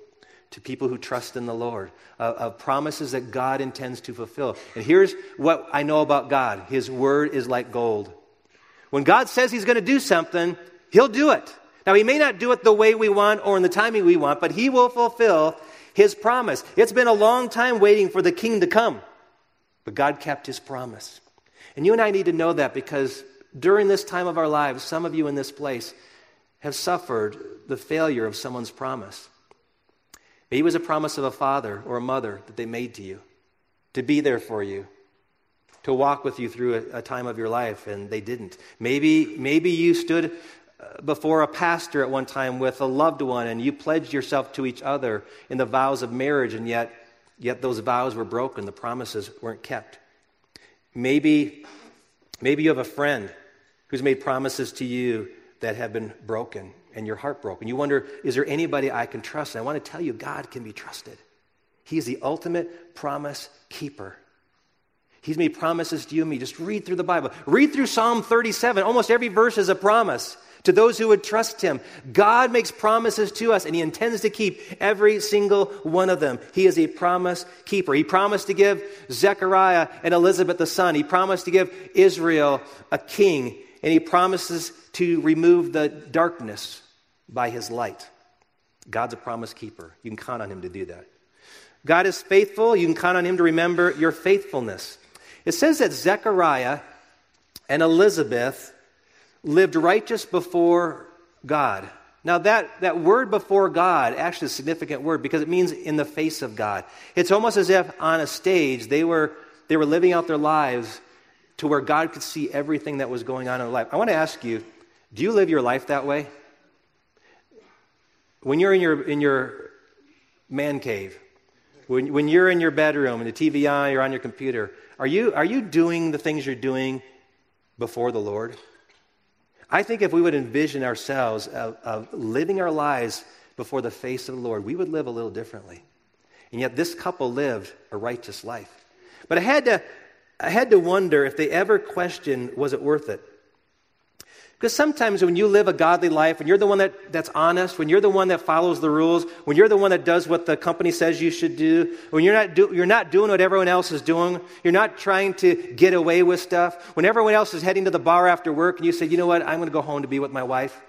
[0.50, 4.56] to people who trust in the Lord, uh, of promises that God intends to fulfill.
[4.74, 8.12] And here's what I know about God His word is like gold.
[8.90, 10.56] When God says He's going to do something,
[10.90, 11.54] He'll do it.
[11.86, 14.16] Now, He may not do it the way we want or in the timing we
[14.16, 15.56] want, but He will fulfill
[15.92, 16.62] His promise.
[16.76, 19.00] It's been a long time waiting for the King to come,
[19.84, 21.20] but God kept His promise.
[21.76, 23.24] And you and I need to know that because
[23.58, 25.92] during this time of our lives, some of you in this place
[26.60, 29.28] have suffered the failure of someone's promise.
[30.54, 33.02] Maybe it was a promise of a father or a mother that they made to
[33.02, 33.20] you
[33.94, 34.86] to be there for you,
[35.82, 38.56] to walk with you through a, a time of your life, and they didn't.
[38.78, 40.30] Maybe, maybe you stood
[40.78, 44.52] uh, before a pastor at one time with a loved one and you pledged yourself
[44.52, 46.94] to each other in the vows of marriage, and yet,
[47.36, 48.64] yet those vows were broken.
[48.64, 49.98] The promises weren't kept.
[50.94, 51.64] Maybe,
[52.40, 53.28] maybe you have a friend
[53.88, 57.68] who's made promises to you that have been broken and your heart broken.
[57.68, 59.54] You wonder, is there anybody I can trust?
[59.54, 61.18] And I want to tell you, God can be trusted.
[61.84, 64.16] He is the ultimate promise keeper.
[65.20, 66.38] He's made promises to you and me.
[66.38, 67.30] Just read through the Bible.
[67.46, 68.82] Read through Psalm 37.
[68.82, 71.80] Almost every verse is a promise to those who would trust him.
[72.12, 76.38] God makes promises to us, and he intends to keep every single one of them.
[76.52, 77.94] He is a promise keeper.
[77.94, 80.94] He promised to give Zechariah and Elizabeth a son.
[80.94, 86.82] He promised to give Israel a king, and he promises to remove the darkness
[87.28, 88.08] by his light.
[88.88, 89.94] God's a promise keeper.
[90.02, 91.06] You can count on him to do that.
[91.86, 92.74] God is faithful.
[92.74, 94.98] You can count on him to remember your faithfulness.
[95.44, 96.80] It says that Zechariah
[97.68, 98.72] and Elizabeth
[99.42, 101.06] lived righteous before
[101.44, 101.88] God.
[102.26, 105.96] Now, that, that word before God actually is a significant word because it means in
[105.96, 106.84] the face of God.
[107.14, 109.32] It's almost as if on a stage they were,
[109.68, 111.00] they were living out their lives
[111.58, 113.88] to where God could see everything that was going on in their life.
[113.92, 114.64] I want to ask you
[115.12, 116.26] do you live your life that way?
[118.44, 119.70] When you're in your, in your
[120.50, 121.18] man cave,
[121.86, 125.06] when, when you're in your bedroom and the TV on, you're on your computer, are
[125.06, 127.02] you, are you doing the things you're doing
[127.78, 128.56] before the Lord?
[129.70, 133.24] I think if we would envision ourselves of, of living our lives
[133.56, 135.82] before the face of the Lord, we would live a little differently.
[136.52, 138.84] And yet, this couple lived a righteous life.
[139.26, 139.82] But I had to,
[140.38, 143.22] I had to wonder if they ever questioned, was it worth it?
[144.56, 147.78] Because sometimes when you live a godly life, when you're the one that, that's honest,
[147.78, 150.46] when you're the one that follows the rules, when you're the one that does what
[150.46, 153.68] the company says you should do, when you're not, do, you're not doing what everyone
[153.68, 157.62] else is doing, you're not trying to get away with stuff, when everyone else is
[157.62, 159.72] heading to the bar after work and you say, you know what, I'm going to
[159.72, 160.80] go home to be with my wife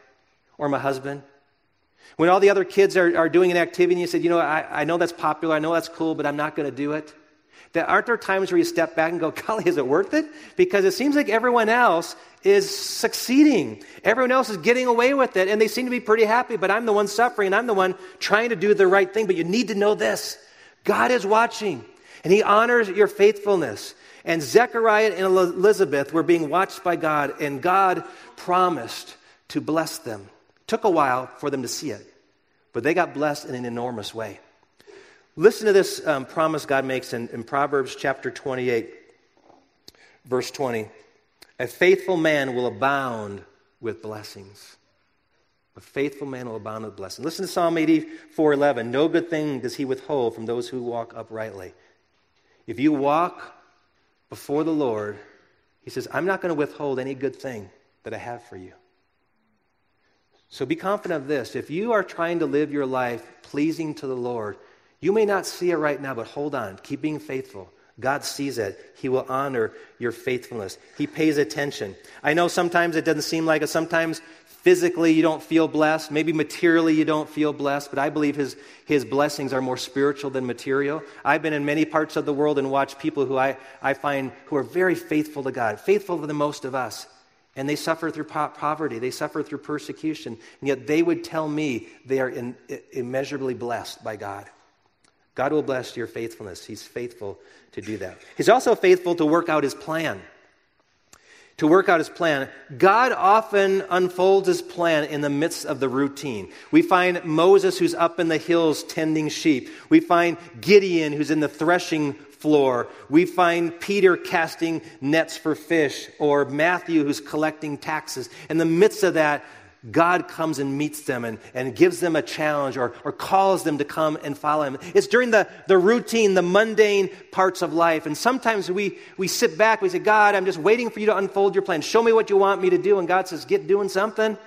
[0.58, 1.24] or my husband.
[2.18, 4.40] When all the other kids are, are doing an activity and you said, you know,
[4.40, 6.94] I, I know that's popular, I know that's cool, but I'm not going to do
[6.94, 7.14] it.
[7.76, 10.26] That aren't there times where you step back and go, golly, is it worth it?
[10.56, 13.84] Because it seems like everyone else is succeeding.
[14.04, 16.72] Everyone else is getting away with it, and they seem to be pretty happy, but
[16.72, 19.28] I'm the one suffering, and I'm the one trying to do the right thing.
[19.28, 20.38] But you need to know this
[20.84, 21.84] God is watching,
[22.24, 23.94] and He honors your faithfulness.
[24.24, 28.04] And Zechariah and Elizabeth were being watched by God, and God
[28.38, 29.16] promised
[29.50, 30.30] to bless them.
[30.66, 32.12] Took a while for them to see it,
[32.74, 34.40] but they got blessed in an enormous way.
[35.38, 38.90] Listen to this um, promise God makes in, in Proverbs chapter 28,
[40.24, 40.88] verse 20.
[41.60, 43.44] A faithful man will abound
[43.82, 44.78] with blessings.
[45.76, 47.26] A faithful man will abound with blessings.
[47.26, 48.88] Listen to Psalm 84:11.
[48.88, 51.74] No good thing does he withhold from those who walk uprightly.
[52.66, 53.54] If you walk
[54.30, 55.18] before the Lord,
[55.82, 57.70] he says, I'm not going to withhold any good thing
[58.04, 58.72] that I have for you.
[60.48, 61.58] So be confident of this.
[61.58, 64.58] If you are trying to live your life pleasing to the Lord,
[65.06, 66.80] you may not see it right now, but hold on.
[66.82, 67.72] Keep being faithful.
[68.00, 68.96] God sees it.
[68.98, 70.80] He will honor your faithfulness.
[70.98, 71.96] He pays attention.
[72.24, 73.68] I know sometimes it doesn't seem like it.
[73.68, 76.10] Sometimes physically you don't feel blessed.
[76.10, 80.32] Maybe materially you don't feel blessed, but I believe his, his blessings are more spiritual
[80.32, 81.04] than material.
[81.24, 84.32] I've been in many parts of the world and watched people who I, I find
[84.46, 87.06] who are very faithful to God, faithful to the most of us.
[87.56, 91.48] And they suffer through po- poverty, they suffer through persecution, and yet they would tell
[91.48, 92.56] me they are in,
[92.92, 94.50] immeasurably blessed by God.
[95.36, 96.66] God will bless your faithfulness.
[96.66, 97.38] He's faithful
[97.74, 98.18] to do that.
[98.38, 100.22] He's also faithful to work out his plan.
[101.58, 102.50] To work out his plan.
[102.78, 106.52] God often unfolds his plan in the midst of the routine.
[106.72, 109.70] We find Moses who's up in the hills tending sheep.
[109.90, 112.88] We find Gideon who's in the threshing floor.
[113.10, 118.30] We find Peter casting nets for fish, or Matthew who's collecting taxes.
[118.50, 119.44] In the midst of that,
[119.92, 123.78] God comes and meets them and, and gives them a challenge or, or calls them
[123.78, 124.78] to come and follow him.
[124.96, 128.06] It's during the, the routine, the mundane parts of life.
[128.06, 131.18] And sometimes we, we sit back, we say, God, I'm just waiting for you to
[131.18, 131.82] unfold your plan.
[131.82, 132.98] Show me what you want me to do.
[132.98, 134.38] And God says, Get doing something.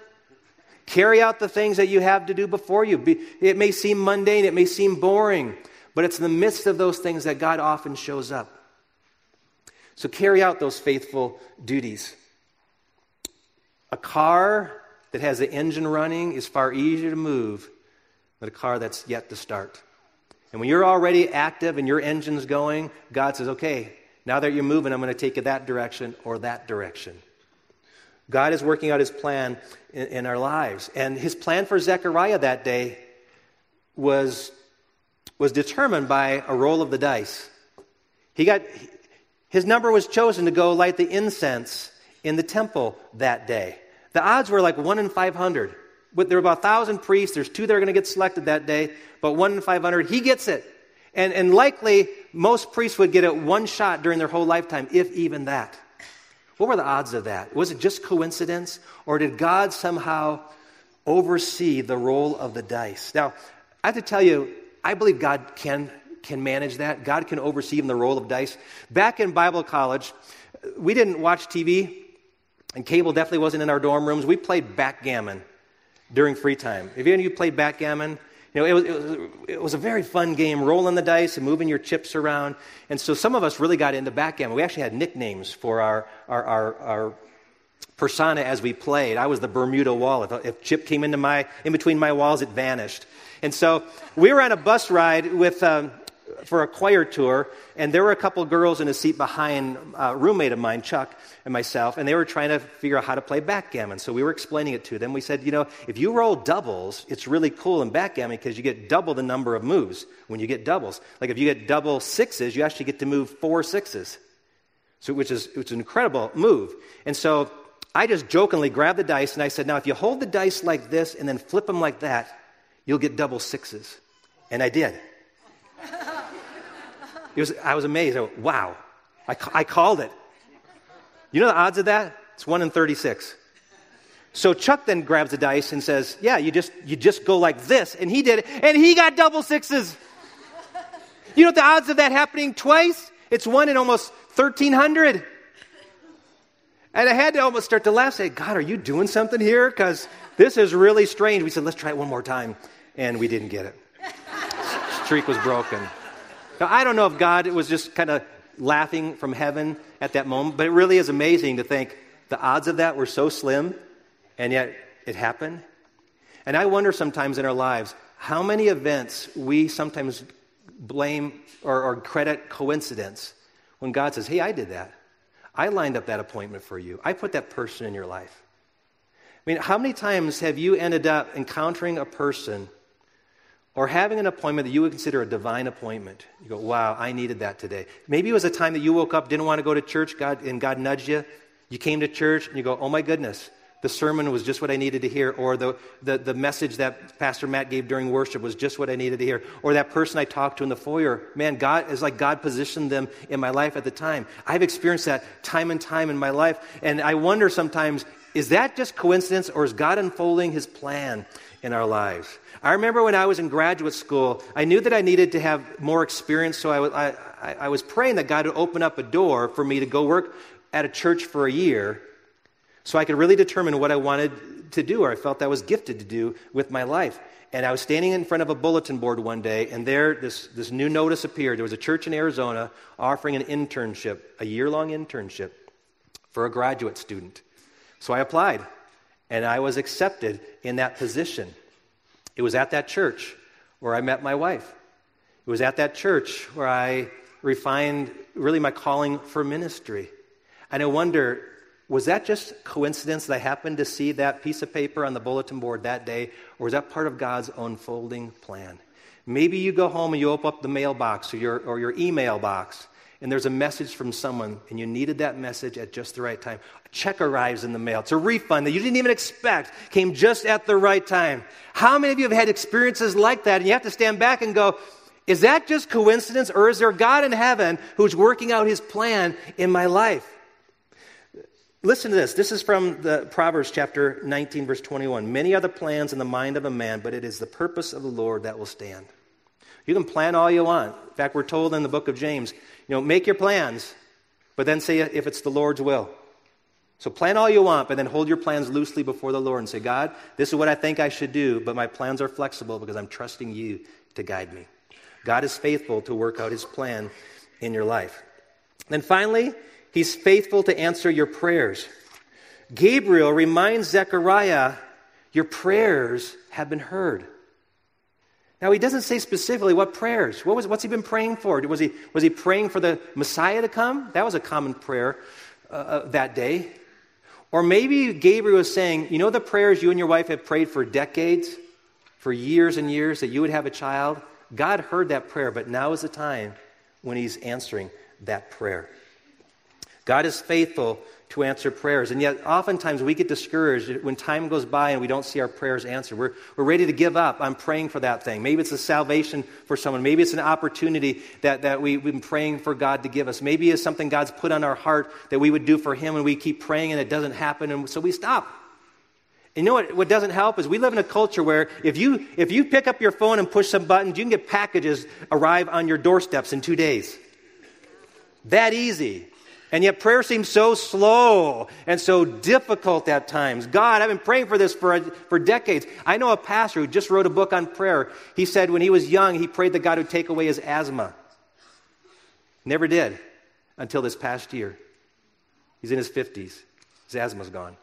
[0.87, 2.97] Carry out the things that you have to do before you.
[2.97, 5.55] Be, it may seem mundane, it may seem boring,
[5.95, 8.51] but it's in the midst of those things that God often shows up.
[9.97, 12.15] So carry out those faithful duties.
[13.93, 14.73] A car
[15.13, 17.69] that has the engine running is far easier to move
[18.41, 19.81] than a car that's yet to start.
[20.53, 23.93] And when you're already active and your engine's going, God says, okay,
[24.25, 27.19] now that you're moving, I'm going to take you that direction or that direction.
[28.31, 29.57] God is working out his plan
[29.93, 30.91] in, in our lives.
[30.95, 32.99] And his plan for Zechariah that day
[33.97, 34.53] was,
[35.39, 37.49] was determined by a roll of the dice.
[38.35, 38.63] He got,
[39.49, 41.91] his number was chosen to go light the incense
[42.23, 43.79] in the temple that day.
[44.19, 45.77] The odds were like 1 in 500.
[46.13, 47.37] But there were about 1,000 priests.
[47.37, 50.11] There's two that are going to get selected that day, but 1 in 500.
[50.11, 50.65] He gets it.
[51.15, 55.13] And, and likely, most priests would get it one shot during their whole lifetime, if
[55.13, 55.79] even that.
[56.57, 57.55] What were the odds of that?
[57.55, 58.81] Was it just coincidence?
[59.07, 60.41] Or did God somehow
[61.07, 63.15] oversee the roll of the dice?
[63.15, 63.35] Now,
[63.85, 64.53] I have to tell you,
[64.83, 65.93] I believe God can,
[66.25, 67.05] can manage that.
[67.05, 68.59] God can oversee even the roll of dice.
[68.91, 70.13] Back in Bible college,
[70.77, 72.08] we didn't watch TV
[72.75, 74.27] and cable definitely wasn't in our dorm rooms.
[74.27, 75.43] We played backgammon
[76.13, 76.91] during free time.
[76.97, 78.19] If any of you played backgammon,
[78.55, 81.37] you know, it was, it, was, it was a very fun game, rolling the dice
[81.37, 82.57] and moving your chips around.
[82.89, 84.57] And so some of us really got into backgammon.
[84.57, 87.15] We actually had nicknames for our, our, our, our
[87.97, 89.17] persona as we played.
[89.17, 90.25] I was the Bermuda wall.
[90.25, 93.07] If, if chip came into my, in between my walls, it vanished.
[93.43, 93.85] And so
[94.17, 95.91] we were on a bus ride with, um,
[96.45, 100.17] for a choir tour, and there were a couple girls in a seat behind a
[100.17, 101.15] roommate of mine, Chuck,
[101.45, 103.99] and myself, and they were trying to figure out how to play backgammon.
[103.99, 105.13] So we were explaining it to them.
[105.13, 108.63] We said, you know, if you roll doubles, it's really cool in backgammon because you
[108.63, 111.01] get double the number of moves when you get doubles.
[111.21, 114.19] Like if you get double sixes, you actually get to move four sixes,
[115.01, 116.75] so, which, is, is an incredible move.
[117.07, 117.51] And so
[117.95, 120.63] I just jokingly grabbed the dice and I said, now if you hold the dice
[120.63, 122.29] like this and then flip them like that,
[122.85, 123.99] you'll get double sixes.
[124.51, 124.99] And I did.
[127.41, 128.17] Was, I was amazed.
[128.17, 128.77] I went, wow,
[129.27, 130.11] I, I called it.
[131.31, 132.17] You know the odds of that?
[132.35, 133.35] It's 1 in 36.
[134.33, 137.63] So Chuck then grabs the dice and says, Yeah, you just, you just go like
[137.63, 137.95] this.
[137.95, 139.97] And he did it, and he got double sixes.
[141.35, 143.11] You know the odds of that happening twice?
[143.31, 145.25] It's 1 in almost 1,300.
[146.95, 149.69] And I had to almost start to laugh, say, God, are you doing something here?
[149.69, 151.43] Because this is really strange.
[151.43, 152.57] We said, let's try it one more time.
[152.97, 153.75] And we didn't get it.
[155.05, 155.81] Streak was broken.
[156.61, 158.23] Now, I don't know if God was just kind of
[158.59, 161.97] laughing from heaven at that moment, but it really is amazing to think
[162.29, 163.75] the odds of that were so slim,
[164.37, 164.75] and yet
[165.07, 165.63] it happened.
[166.45, 170.25] And I wonder sometimes in our lives how many events we sometimes
[170.79, 173.35] blame or, or credit coincidence
[173.79, 174.93] when God says, Hey, I did that.
[175.55, 177.01] I lined up that appointment for you.
[177.05, 178.43] I put that person in your life.
[179.47, 182.69] I mean, how many times have you ended up encountering a person
[183.79, 186.27] or having an appointment that you would consider a divine appointment?
[186.43, 187.87] You go, wow, I needed that today.
[188.09, 190.19] Maybe it was a time that you woke up, didn't want to go to church,
[190.19, 191.25] God, and God nudged you.
[191.69, 193.51] You came to church, and you go, oh my goodness,
[193.83, 197.21] the sermon was just what I needed to hear, or the, the, the, message that
[197.21, 200.19] Pastor Matt gave during worship was just what I needed to hear, or that person
[200.19, 203.51] I talked to in the foyer, man, God is like God positioned them in my
[203.51, 204.27] life at the time.
[204.45, 208.75] I've experienced that time and time in my life, and I wonder sometimes, is that
[208.75, 211.25] just coincidence, or is God unfolding his plan
[211.63, 212.39] in our lives?
[212.63, 215.81] I remember when I was in graduate school, I knew that I needed to have
[215.81, 219.49] more experience, so I, I, I was praying that God would open up a door
[219.49, 220.35] for me to go work
[220.73, 222.03] at a church for a year
[222.85, 225.63] so I could really determine what I wanted to do or I felt I was
[225.63, 227.19] gifted to do with my life.
[227.53, 230.49] And I was standing in front of a bulletin board one day, and there this,
[230.49, 231.59] this new notice appeared.
[231.59, 235.53] There was a church in Arizona offering an internship, a year long internship
[236.31, 237.41] for a graduate student.
[238.01, 238.61] So I applied,
[239.31, 241.55] and I was accepted in that position.
[242.39, 243.35] It was at that church
[243.81, 244.73] where I met my wife.
[245.47, 247.09] It was at that church where I
[247.43, 250.09] refined really my calling for ministry.
[250.71, 251.43] And I wonder
[251.89, 255.21] was that just coincidence that I happened to see that piece of paper on the
[255.21, 258.79] bulletin board that day, or was that part of God's unfolding plan?
[259.25, 262.39] Maybe you go home and you open up the mailbox or your, or your email
[262.39, 262.87] box,
[263.21, 266.41] and there's a message from someone, and you needed that message at just the right
[266.41, 266.61] time.
[266.85, 268.01] A check arrives in the mail.
[268.01, 271.45] It's a refund that you didn't even expect, came just at the right time.
[271.73, 274.43] How many of you have had experiences like that, and you have to stand back
[274.43, 274.79] and go,
[275.27, 279.37] is that just coincidence, or is there God in heaven who's working out his plan
[279.57, 280.27] in my life?
[281.83, 282.35] Listen to this.
[282.35, 285.33] This is from the Proverbs chapter 19, verse 21.
[285.33, 287.93] Many are the plans in the mind of a man, but it is the purpose
[287.93, 289.07] of the Lord that will stand.
[289.87, 290.95] You can plan all you want.
[291.09, 292.53] In fact, we're told in the book of James,
[292.89, 293.95] you know, make your plans,
[294.57, 296.11] but then say if it's the Lord's will.
[296.99, 299.69] So plan all you want, but then hold your plans loosely before the Lord and
[299.69, 302.81] say, God, this is what I think I should do, but my plans are flexible
[302.81, 303.81] because I'm trusting you
[304.15, 304.67] to guide me.
[305.25, 307.11] God is faithful to work out his plan
[307.61, 308.23] in your life.
[308.89, 309.55] Then finally,
[309.93, 311.87] He's faithful to answer your prayers.
[312.75, 314.75] Gabriel reminds Zechariah,
[315.33, 317.27] Your prayers have been heard.
[318.61, 320.45] Now, he doesn't say specifically what prayers.
[320.45, 321.61] What was, what's he been praying for?
[321.61, 324.11] Was he, was he praying for the Messiah to come?
[324.15, 325.17] That was a common prayer
[325.71, 326.73] uh, uh that day.
[327.51, 330.69] Or maybe Gabriel was saying, You know the prayers you and your wife have prayed
[330.69, 331.55] for decades,
[332.19, 334.21] for years and years, that you would have a child?
[334.55, 336.55] God heard that prayer, but now is the time
[337.03, 337.91] when he's answering
[338.23, 338.89] that prayer.
[340.05, 340.99] God is faithful
[341.31, 342.11] to answer prayers.
[342.11, 345.49] And yet, oftentimes, we get discouraged when time goes by and we don't see our
[345.49, 346.19] prayers answered.
[346.19, 348.43] We're, we're ready to give up on praying for that thing.
[348.43, 350.03] Maybe it's a salvation for someone.
[350.03, 353.43] Maybe it's an opportunity that, that we, we've been praying for God to give us.
[353.43, 356.25] Maybe it's something God's put on our heart that we would do for Him, and
[356.25, 358.49] we keep praying and it doesn't happen, and so we stop.
[359.55, 362.27] You know what, what doesn't help is we live in a culture where if you,
[362.37, 365.69] if you pick up your phone and push some buttons, you can get packages arrive
[365.69, 367.19] on your doorsteps in two days.
[368.45, 369.27] That easy.
[369.71, 373.67] And yet prayer seems so slow and so difficult at times.
[373.67, 375.87] God, I've been praying for this for, for decades.
[376.07, 378.11] I know a pastor who just wrote a book on prayer.
[378.35, 381.15] He said when he was young, he prayed that God would take away his asthma.
[382.65, 383.19] Never did
[383.77, 384.79] until this past year.
[385.83, 386.59] He's in his 50s.
[387.07, 387.77] His asthma's gone.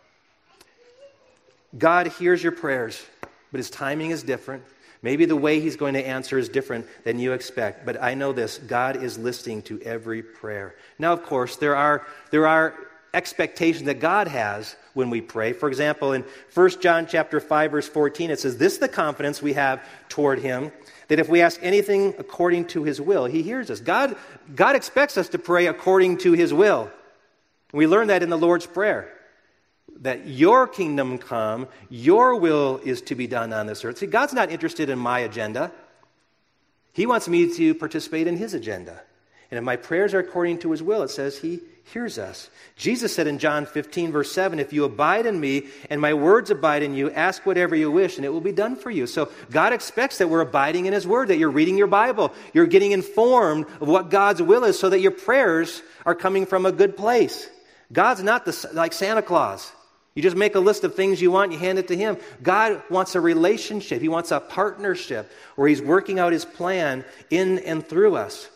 [1.78, 3.04] God hears your prayers,
[3.52, 4.64] but his timing is different.
[5.06, 8.34] Maybe the way he's going to answer is different than you expect, but I know
[8.34, 10.74] this God is listening to every prayer.
[10.98, 12.74] Now, of course, there are, there are
[13.14, 15.54] expectations that God has when we pray.
[15.54, 19.44] For example, in 1 John chapter 5 verse 14 it says this is the confidence
[19.44, 20.72] we have toward him
[21.08, 23.82] that if we ask anything according to his will, he hears us.
[23.82, 24.16] God
[24.56, 26.90] God expects us to pray according to his will.
[27.72, 29.14] We learn that in the Lord's prayer
[30.02, 33.98] that your kingdom come, your will is to be done on this earth.
[33.98, 35.72] See, God's not interested in my agenda.
[36.94, 39.02] He wants me to participate in his agenda.
[39.52, 41.60] And if my prayers are according to his will, it says he
[41.94, 42.50] hears us.
[42.76, 46.50] Jesus said in John 15, verse 7, If you abide in me and my words
[46.50, 49.06] abide in you, ask whatever you wish and it will be done for you.
[49.06, 52.66] So God expects that we're abiding in his word, that you're reading your Bible, you're
[52.66, 56.72] getting informed of what God's will is so that your prayers are coming from a
[56.72, 57.48] good place.
[57.94, 59.72] God's not the, like Santa Claus.
[60.16, 62.18] You just make a list of things you want, you hand it to Him.
[62.42, 67.60] God wants a relationship, He wants a partnership where He's working out His plan in
[67.60, 68.50] and through us.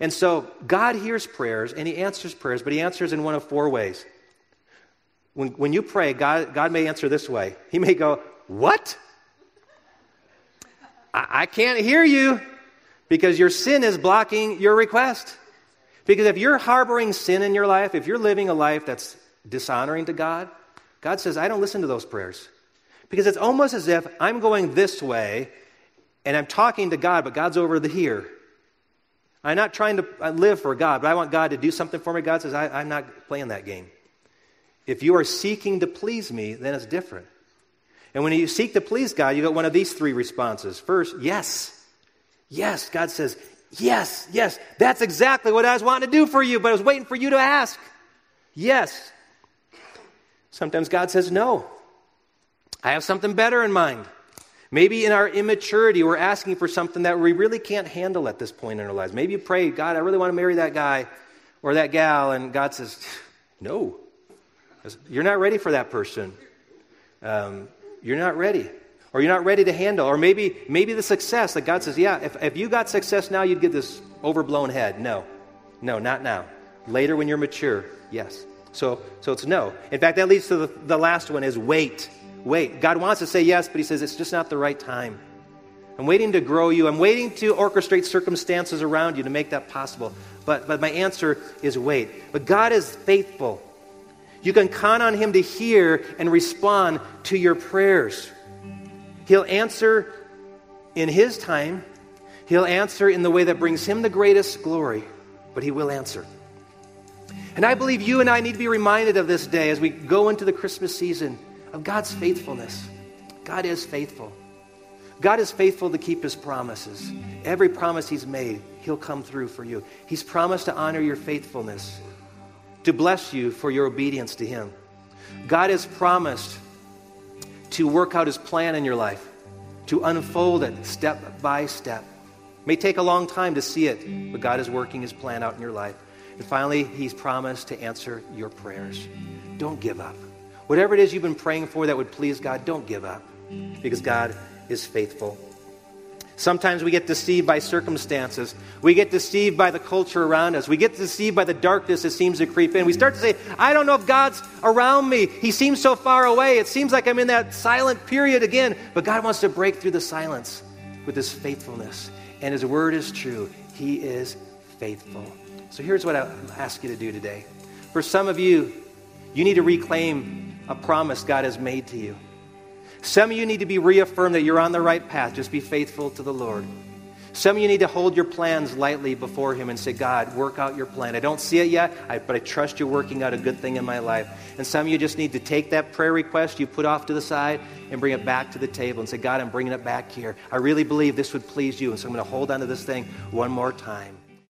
[0.00, 3.44] And so God hears prayers and He answers prayers, but He answers in one of
[3.44, 4.04] four ways.
[5.34, 8.96] When, when you pray, God, God may answer this way He may go, What?
[11.12, 12.40] I, I can't hear you
[13.10, 15.36] because your sin is blocking your request.
[16.06, 19.14] Because if you're harboring sin in your life, if you're living a life that's
[19.46, 20.48] dishonoring to God,
[21.02, 22.48] God says, I don't listen to those prayers.
[23.10, 25.50] Because it's almost as if I'm going this way
[26.24, 28.26] and I'm talking to God, but God's over the here.
[29.44, 32.00] I'm not trying to uh, live for God, but I want God to do something
[32.00, 32.22] for me.
[32.22, 33.90] God says, I, am not playing that game.
[34.86, 37.26] If you are seeking to please me, then it's different.
[38.14, 40.78] And when you seek to please God, you get one of these three responses.
[40.78, 41.78] First, yes.
[42.48, 42.88] Yes.
[42.88, 43.36] God says,
[43.72, 44.58] yes, yes.
[44.78, 47.16] That's exactly what I was wanting to do for you, but I was waiting for
[47.16, 47.78] you to ask.
[48.54, 49.11] Yes.
[50.52, 51.64] Sometimes God says, no.
[52.84, 54.06] I have something better in mind.
[54.70, 58.52] Maybe in our immaturity, we're asking for something that we really can't handle at this
[58.52, 59.12] point in our lives.
[59.12, 61.06] Maybe you pray, God, I really want to marry that guy
[61.62, 62.98] or that gal, and God says,
[63.60, 63.96] no.
[65.08, 66.32] You're not ready for that person.
[67.22, 67.68] Um,
[68.02, 68.68] you're not ready.
[69.12, 70.06] Or you're not ready to handle.
[70.06, 73.42] Or maybe, maybe the success that God says, yeah, if, if you got success now,
[73.42, 75.00] you'd get this overblown head.
[75.00, 75.24] No.
[75.80, 76.46] No, not now.
[76.86, 78.44] Later when you're mature, yes.
[78.72, 79.72] So, so it's no.
[79.90, 82.10] In fact, that leads to the, the last one is wait.
[82.44, 82.80] Wait.
[82.80, 85.20] God wants to say yes, but he says it's just not the right time.
[85.98, 86.88] I'm waiting to grow you.
[86.88, 90.12] I'm waiting to orchestrate circumstances around you to make that possible.
[90.44, 92.32] But, but my answer is wait.
[92.32, 93.62] But God is faithful.
[94.42, 98.28] You can count on Him to hear and respond to your prayers.
[99.26, 100.12] He'll answer
[100.94, 101.84] in His time,
[102.46, 105.04] He'll answer in the way that brings Him the greatest glory,
[105.54, 106.26] but He will answer.
[107.56, 109.90] And I believe you and I need to be reminded of this day as we
[109.90, 111.38] go into the Christmas season
[111.72, 112.88] of God's faithfulness.
[113.44, 114.32] God is faithful.
[115.20, 117.12] God is faithful to keep his promises.
[117.44, 119.84] Every promise he's made, he'll come through for you.
[120.06, 122.00] He's promised to honor your faithfulness
[122.84, 124.72] to bless you for your obedience to Him.
[125.46, 126.58] God has promised
[127.70, 129.26] to work out His plan in your life,
[129.86, 132.02] to unfold it step by step.
[132.02, 135.42] It may take a long time to see it, but God is working His plan
[135.42, 135.96] out in your life.
[136.36, 139.06] And finally, He's promised to answer your prayers.
[139.58, 140.16] Don't give up.
[140.66, 143.22] Whatever it is you've been praying for that would please God, don't give up
[143.82, 144.34] because God
[144.68, 145.38] is faithful.
[146.36, 148.54] Sometimes we get deceived by circumstances.
[148.80, 150.66] We get deceived by the culture around us.
[150.66, 152.86] We get deceived by the darkness that seems to creep in.
[152.86, 155.26] We start to say, I don't know if God's around me.
[155.26, 156.58] He seems so far away.
[156.58, 158.76] It seems like I'm in that silent period again.
[158.94, 160.62] But God wants to break through the silence
[161.06, 162.10] with His faithfulness.
[162.40, 163.48] And His word is true.
[163.74, 164.36] He is
[164.78, 165.24] faithful.
[165.72, 167.46] So here's what I ask you to do today.
[167.94, 168.74] For some of you,
[169.32, 172.14] you need to reclaim a promise God has made to you.
[173.00, 175.32] Some of you need to be reaffirmed that you're on the right path.
[175.32, 176.66] Just be faithful to the Lord.
[177.32, 180.58] Some of you need to hold your plans lightly before Him and say, God, work
[180.58, 181.16] out your plan.
[181.16, 181.90] I don't see it yet,
[182.26, 184.28] but I trust you're working out a good thing in my life.
[184.58, 187.14] And some of you just need to take that prayer request you put off to
[187.14, 189.82] the side and bring it back to the table and say, God, I'm bringing it
[189.82, 190.36] back here.
[190.50, 191.92] I really believe this would please you.
[191.92, 194.18] And so I'm going to hold on to this thing one more time.